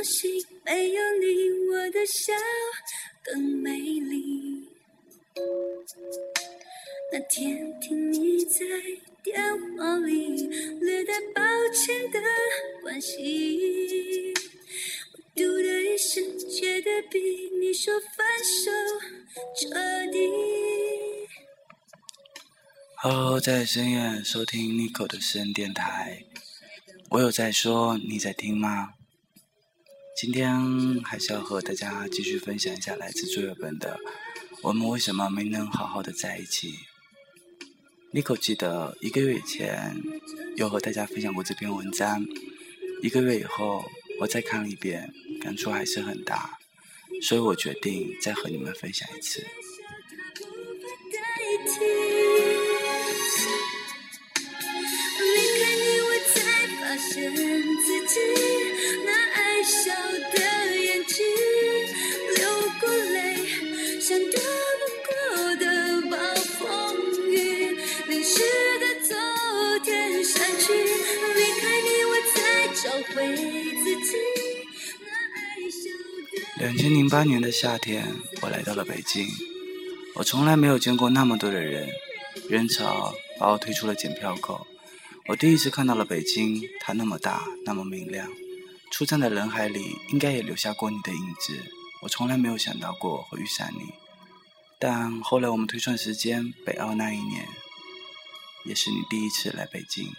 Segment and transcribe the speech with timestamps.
[0.00, 2.32] 相信没有你，我的笑
[3.22, 4.66] 更美丽。
[7.12, 8.60] 那天听你在
[9.22, 9.38] 电
[9.76, 10.46] 话里
[10.80, 11.42] 略带抱
[11.74, 12.18] 歉的
[12.80, 14.32] 关心，
[15.12, 17.18] 我嘟的一声，觉得比
[17.60, 18.70] 你说分手
[19.54, 20.18] 彻底。
[23.02, 26.24] Hello，在深夜收听 Nico 的私人电台，
[27.10, 28.94] 我有在说，你在听吗？
[30.20, 33.98] 今天还是要和大家继续分享一下来自作业本的
[34.62, 36.74] 《我们为什么没能好好的在一起》。
[38.12, 39.96] Nico 记得一个月以前
[40.56, 42.22] 有和大家分享过这篇文章，
[43.02, 43.82] 一个月以后
[44.18, 46.58] 我再看了一遍，感触还是很大，
[47.22, 49.42] 所以我决定再和你们分享一次。
[77.20, 79.28] 八年的夏天，我来到了北京。
[80.14, 81.86] 我从来没有见过那么多的人，
[82.48, 84.66] 人潮把我推出了检票口。
[85.26, 88.26] 我第一次看到了北京，它那么大，那么明亮。
[88.90, 91.62] 出站的人海里，应该也留下过你的影子。
[92.00, 93.92] 我从来没有想到过会遇上你，
[94.78, 97.46] 但后来我们推算时间，北澳那一年，
[98.64, 100.10] 也是你第一次来北京。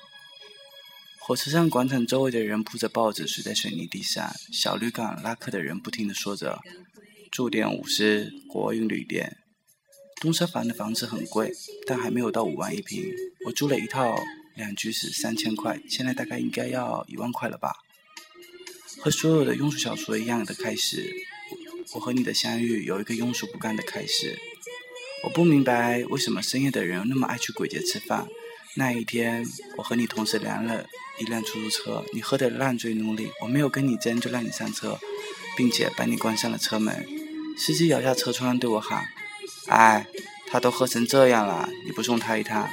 [1.23, 6.59] 火车站广场周围的人铺着报纸睡在水泥地上，小旅馆拉客的人不停地说着
[7.31, 9.37] “住店五十，国营旅店”。
[10.19, 11.51] 东车房的房子很贵，
[11.87, 13.05] 但还没有到五万一平。
[13.45, 14.15] 我租了一套
[14.55, 17.71] 两居室，三千块，现在大概应该要一万块了吧。
[18.99, 21.09] 和所有的庸俗小说一样的开始，
[21.93, 24.37] 我和你的相遇有一个庸俗不堪的开始。
[25.23, 28.27] 我不明白为什么深夜的人那么爱去鬼街吃饭。
[28.75, 29.45] 那一天，
[29.77, 30.85] 我和你同时拦了
[31.19, 34.99] 一辆出租车，你喝得烂醉如泥，我没有跟你争就让你上车，
[35.57, 37.20] 并且把你关上了车门。
[37.63, 39.05] 司机摇下车窗对我喊
[39.69, 40.07] ：“哎，
[40.47, 42.67] 他都喝成这样了，你不送他一趟？”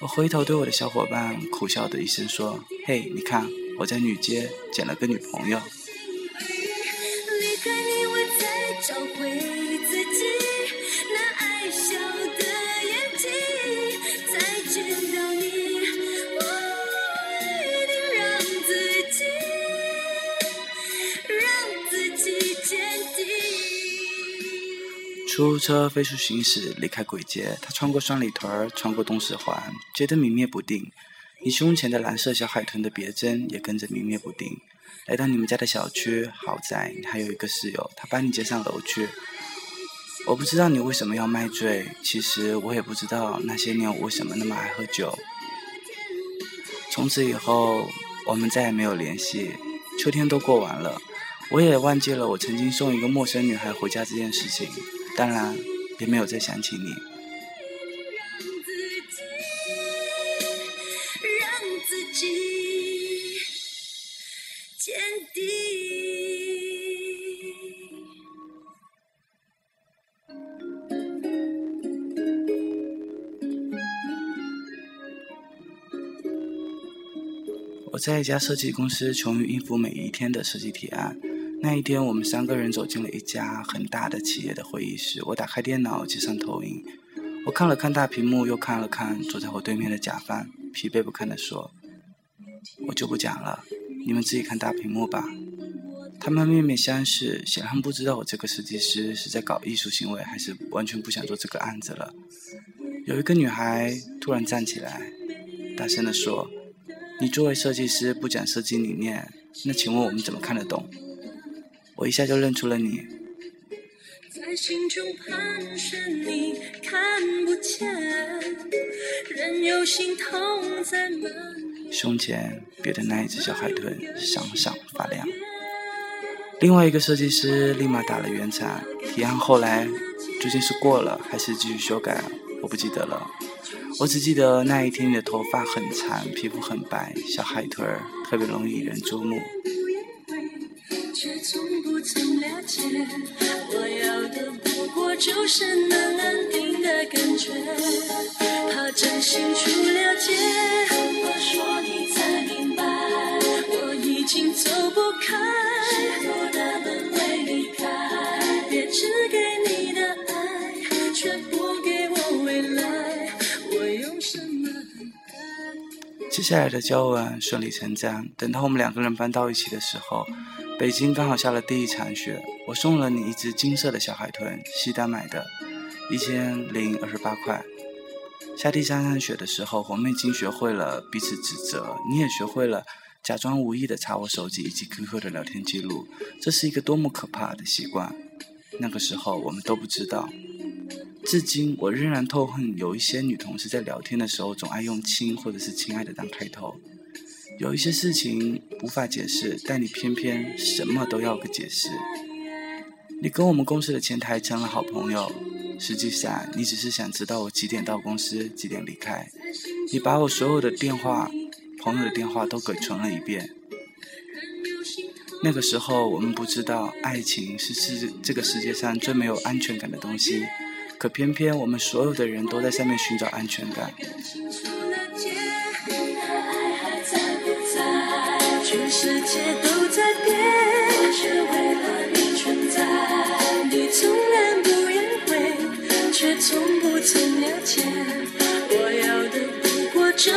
[0.00, 3.46] 我回头对我的小伙伴苦笑的一声说：“嘿，你看，
[3.78, 5.60] 我在女街捡了个女朋友。”
[25.34, 27.58] 出租车飞速行驶，离开鬼街。
[27.60, 30.92] 他穿过双里屯儿，穿过东四环，街灯明灭不定。
[31.42, 34.56] 你胸前的蓝色小海豚的别针也跟着明灭不定。
[35.06, 39.08] 来到你们家的小区豪宅，你还有一个室友，他把你接上楼去。
[40.28, 45.18] 我不知道你为什么要卖醉，其实我也不知道那些年我为什么那么爱喝酒。
[46.92, 47.90] 从此以后，
[48.28, 49.50] 我们再也没有联系。
[49.98, 51.02] 秋天都过完了，
[51.50, 54.68] 我也忘记了我曾经送一个陌生女孩回家这件事情。
[55.16, 55.56] 当然，
[56.00, 56.90] 也没有再想起你。
[61.40, 61.50] 让
[61.86, 62.26] 自己
[64.76, 64.94] 坚
[65.32, 65.42] 定。
[77.92, 81.16] 我在一家设计公司，穷于应付每一天的设计提案。
[81.64, 85.24] 那一天，我们三个人走进了一家很大的企业的会议室。
[85.24, 86.84] 我打开电脑，接上投影。
[87.46, 91.72] 我看了看大屏幕，又看了看坐在我对面的甲方，疲惫不堪地说
[92.86, 93.64] ：“我就不讲了，
[94.06, 95.24] 你们自己看大屏幕吧。”
[96.20, 102.12] 他们面面相视，显然不知道我这个设计师是在搞艺术行为，还是完全不想做这个案子了。
[103.06, 105.10] 有一个女孩突然站起来，
[105.78, 106.46] 大声地说
[107.22, 109.32] ：“你作为设计师不讲设计理念，
[109.64, 110.86] 那请问我们怎么看得懂？”
[111.96, 113.06] 我一下就认出了你。
[114.30, 117.94] 在心中盘旋，你看不见，
[119.28, 121.92] 任由心痛在蔓延。
[121.92, 125.26] 胸前别的那一只小海豚闪闪发亮。
[126.60, 128.82] 另外一个设计师立马打了圆场，
[129.14, 129.86] 提案后来
[130.40, 132.22] 究竟是过了还是继续修改，
[132.60, 133.30] 我不记得了。
[134.00, 137.86] 我只记得那一天你的头发很长，皮肤很白，小海豚
[138.28, 139.40] 特别容易引人注目。
[142.82, 147.50] 我要的不过就是那安定的感觉。
[148.72, 150.36] 怕真心处了解。
[151.22, 152.82] 我说你才明白，
[153.68, 155.36] 我已经走不开。
[155.90, 157.82] 幸福的门会离开，
[158.68, 159.38] 别只给
[159.68, 162.82] 你的爱，却不给我未来。
[163.70, 166.28] 我用什么等待？
[166.30, 168.28] 接下来的交往顺理成章。
[168.36, 170.26] 等到我们两个人搬到一起的时候，
[170.76, 172.42] 北京刚好下了第一场雪。
[172.66, 175.46] 我送了你一只金色的小海豚，西单买的，
[176.10, 177.64] 一千零二十八块。
[178.58, 182.84] 下第三场雪的时候，我们已经学会了彼此指责，你也学会了
[183.22, 186.08] 假装无意的查我手机以及 QQ 的聊天记录。
[186.40, 188.12] 这是一个多么可怕的习惯！
[188.80, 190.28] 那个时候我们都不知道。
[191.24, 196.74] 至今我仍然痛恨有一些女同事在聊天的时候总爱用“亲”或者是“亲爱的”当开头。
[197.58, 201.88] 有一些事情无法解释，但你偏偏什么都要个解释。
[203.22, 205.30] 你跟我们公司的前台成了好朋友，
[205.78, 209.30] 实际上你只是想知道我几点到公司，几点离开。
[209.92, 211.30] 你把我所有的电话、
[211.80, 213.50] 朋友的电话都给存了一遍。
[215.42, 220.44] 那个时候我们不知道爱情是世这个世界上最没有安全感的东西，
[220.98, 223.92] 可偏偏我们所有的人都在上面寻找安全感。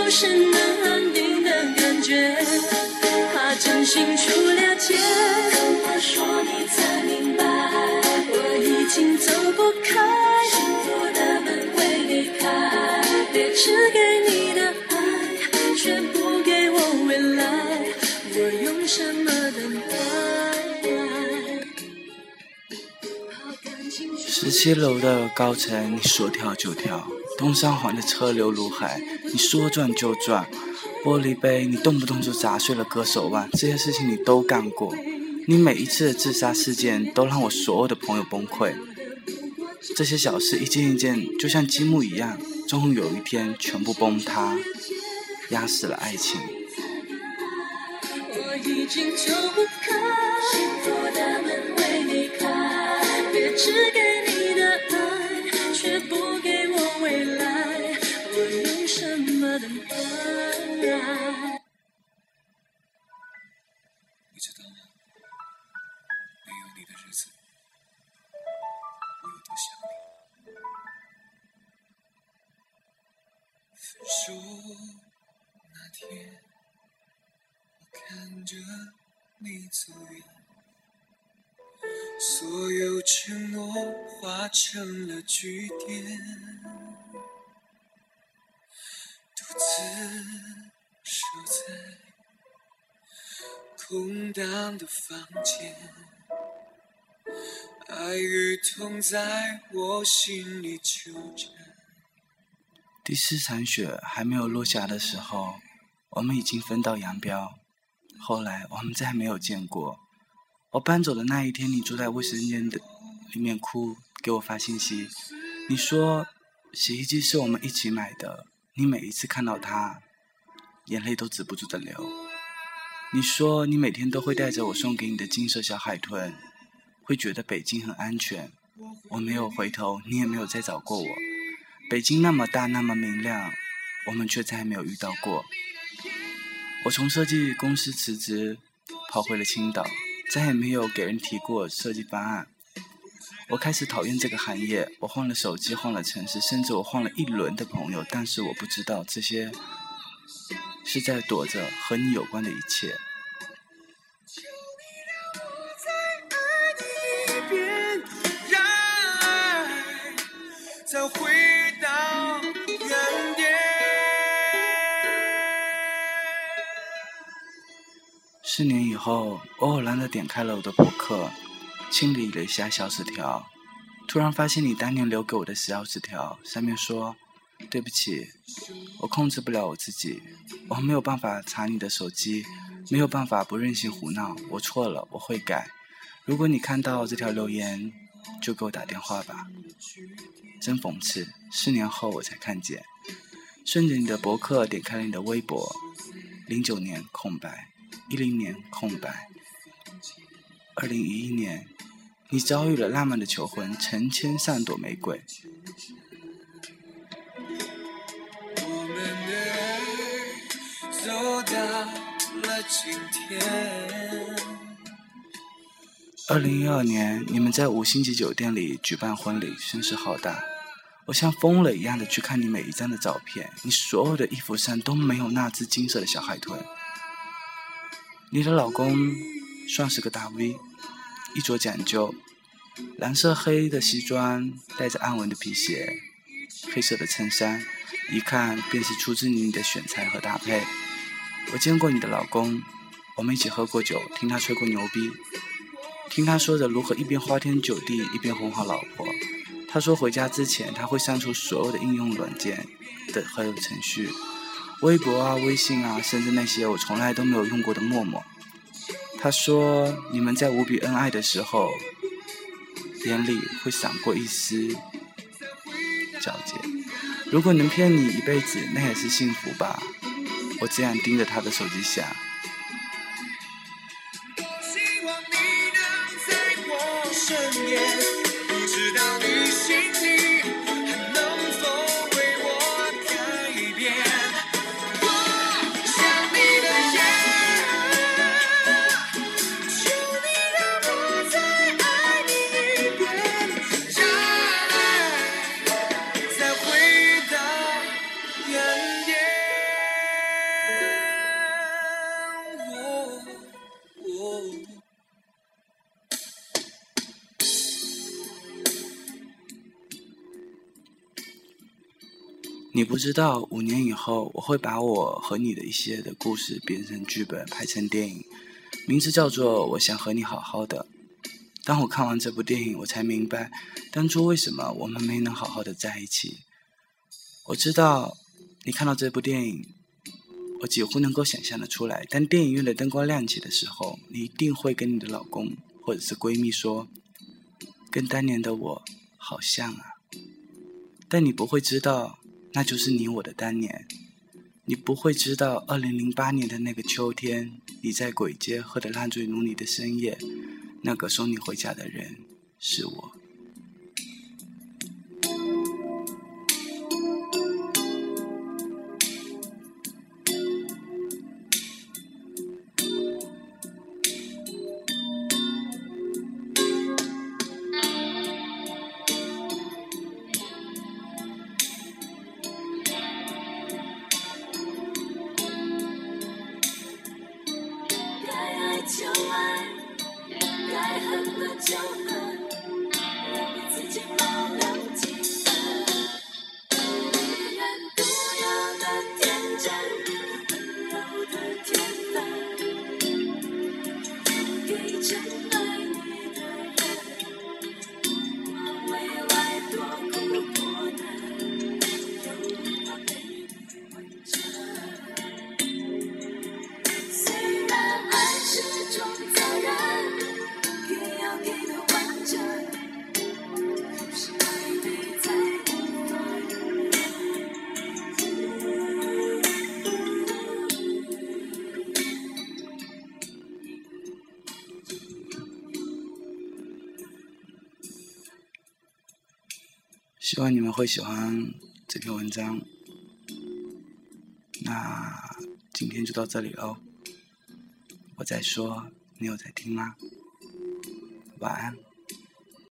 [0.09, 0.57] 是那
[0.89, 2.35] 安定的感觉。
[3.33, 4.95] 怕真心处了解，
[5.83, 7.43] 我说你才明白，
[8.31, 9.99] 我已经走不开。
[10.49, 11.77] 幸福的门会
[12.07, 12.45] 离开，
[13.33, 13.99] 别只给
[14.29, 14.95] 你的爱，
[15.75, 17.45] 却不给我未来。
[18.33, 19.59] 我用什么等
[19.89, 19.95] 待？
[24.17, 27.07] 十七楼的高层，说跳就跳；
[27.37, 29.01] 东三环的车流如海，
[29.31, 30.47] 你说转就转。
[31.03, 34.93] 玻璃杯，你动不动就砸碎了割手腕，这些事情你都干过。
[35.45, 38.73] 你每一次的自杀事件，都让我所有的朋友崩溃。
[39.95, 42.37] 这些小事一件一件，就像积木一样，
[42.67, 44.57] 终于有一天全部崩塌，
[45.51, 46.41] 压死了爱情。
[48.29, 49.95] 我已经走不开，
[50.51, 51.47] 幸福的门
[51.77, 53.71] 会离开，别只
[73.87, 74.33] 分手
[75.73, 76.41] 那天，
[77.79, 78.57] 我看着
[79.37, 80.21] 你走远，
[82.19, 83.71] 所有承诺
[84.19, 86.19] 化成了句点，
[89.37, 89.81] 独自
[91.03, 91.97] 守在。
[93.87, 95.73] 空荡的房间，
[97.87, 101.66] 爱与痛在我心里纠缠。
[103.07, 105.61] 第四场雪还没有落下的时候，
[106.09, 107.57] 我们已经分道扬镳。
[108.19, 109.97] 后来我们再没有见过。
[110.71, 112.81] 我搬走的那一天，你坐在卫生间的
[113.31, 115.07] 里面哭，给我发信息。
[115.69, 116.27] 你说
[116.73, 118.45] 洗衣机是我们一起买的，
[118.75, 120.01] 你每一次看到它，
[120.87, 122.11] 眼泪都止不住的流。
[123.13, 126.35] 你说你每天都会带着我送给你的金色小海豚，
[127.03, 128.51] 会觉得北京很安全。
[129.11, 131.07] 我没有回头，你也没有再找过我。
[131.89, 133.53] 北京那么大，那么明亮，
[134.07, 135.45] 我们却再也没有遇到过。
[136.85, 138.57] 我从设计公司辞职，
[139.09, 139.85] 跑回了青岛，
[140.31, 142.47] 再也没有给人提过设计方案。
[143.49, 149.51] 我开始讨厌这个行业，我换了手机，换了城市，甚至我换了一轮的朋友，但是我不知道这些。
[150.89, 152.97] 是在躲着和你有关的一切。
[160.85, 161.46] 再回
[168.57, 171.29] 四年以后，我偶然的点开了我的博客，
[171.91, 173.47] 清理了一下小纸条，
[174.07, 177.15] 突然发现你当年留给我的小纸条，上面说。
[177.69, 178.27] 对不起，
[178.99, 180.23] 我控制不了我自己，
[180.69, 182.43] 我没有办法查你的手机，
[182.89, 184.35] 没有办法不任性胡闹。
[184.49, 185.67] 我错了，我会改。
[186.25, 187.93] 如果你看到这条留言，
[188.41, 189.45] 就给我打电话吧。
[190.59, 192.83] 真讽刺，四年后我才看见。
[193.65, 195.71] 顺着你的博客点开了你的微博，
[196.47, 197.69] 零九年空白，
[198.09, 199.27] 一零年空白，
[200.75, 201.67] 二零一一年，
[202.29, 205.21] 你遭遇了浪漫的求婚，成千上朵玫瑰。
[208.63, 208.97] 我们
[209.27, 209.79] 的爱
[210.89, 211.53] 走到
[212.41, 213.41] 了今天。
[216.29, 220.43] 二零一二年，你们在五星级酒店里举办婚礼，声势浩大。
[221.07, 226.57] 我像疯了一样的去看你每一张的照片，你所有的衣服上都没有那只金色的小海豚。
[228.29, 229.15] 你的老公
[229.69, 230.57] 算是个大 V，
[231.33, 232.13] 衣着讲究，
[232.97, 235.97] 蓝色黑的西装，带着暗纹的皮鞋，
[236.73, 237.63] 黑色的衬衫，
[238.11, 240.61] 一看便是出自你的选材和搭配。
[241.53, 242.61] 我见过你的老公，
[243.15, 245.09] 我们一起喝过酒，听他吹过牛逼。
[246.09, 249.07] 听他说着如何一边花天酒地一边哄好老婆。
[249.69, 252.67] 他说回家之前他会删除所有的应用软件
[253.13, 254.09] 的还有程序，
[254.81, 258.23] 微博啊、微信啊，甚至那些我从来都没有用过的陌陌。
[259.19, 261.69] 他说你们在无比恩爱的时候，
[263.05, 264.67] 眼里会闪过一丝
[266.21, 266.55] 皎洁。
[267.31, 269.81] 如果能骗你一辈子，那也是幸福吧。
[270.61, 272.05] 我这样盯着他的手机想。
[312.77, 318.23] 你不知道，五年以后，我会把我和你的一些的故事编成剧本，拍成电影，
[318.87, 320.85] 名字叫做《我想和你好好的》。
[321.63, 323.49] 当我看完这部电影，我才明白，
[323.91, 326.41] 当初为什么我们没能好好的在一起。
[327.47, 328.15] 我知道，
[328.65, 329.65] 你看到这部电影，
[330.61, 336.87] 我几乎能够想象的出来，当电影院的灯光亮起的时候，你一定会跟你的老公或者是闺蜜说，
[337.89, 338.83] 跟当年的我
[339.17, 339.81] 好像啊。
[341.09, 342.19] 但你不会知道。
[342.53, 343.87] 那就是你我的当年，
[344.65, 350.17] 你不会知道，二零零八年的那个秋天，你在鬼街喝得烂醉如泥的深夜，
[350.83, 352.17] 那个送你回家的人
[352.59, 353.16] 是我。
[389.57, 389.71] 真
[390.05, 390.16] 的。
[430.27, 431.53] 希望你们会喜欢
[431.87, 432.59] 这篇文章。
[434.65, 435.37] 那
[435.71, 436.75] 今天就到这里喽。
[438.17, 439.95] 我在说，你有在听吗？
[441.39, 441.86] 晚安。